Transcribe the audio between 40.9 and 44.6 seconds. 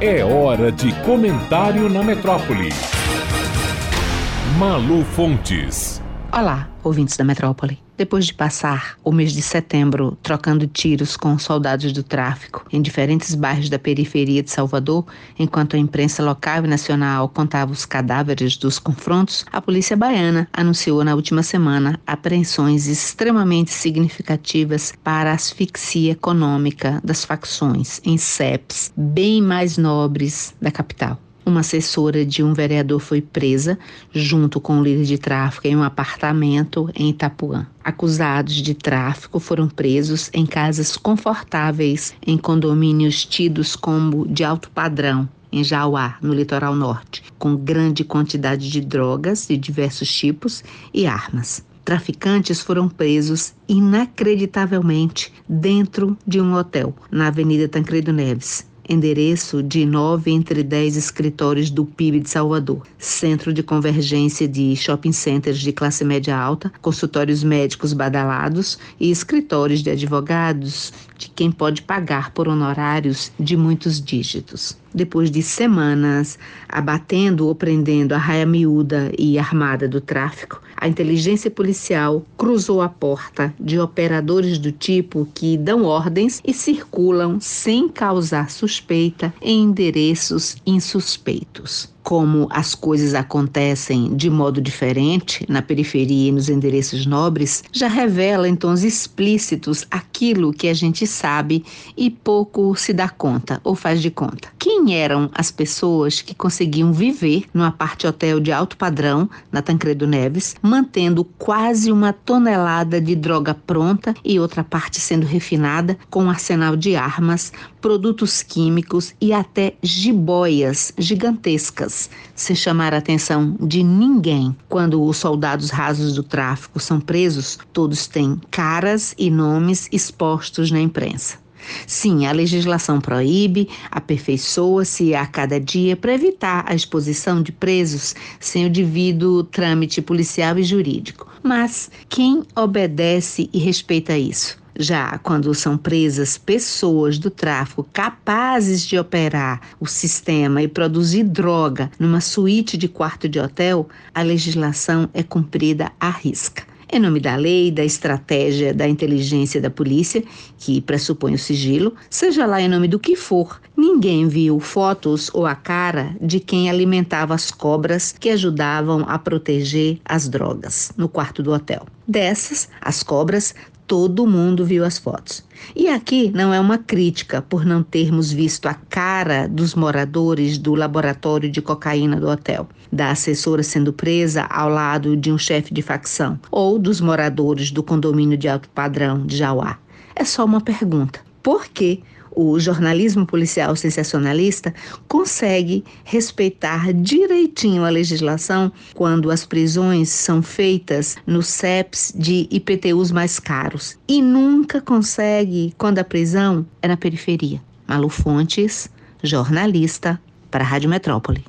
confortáveis em condomínios tidos como de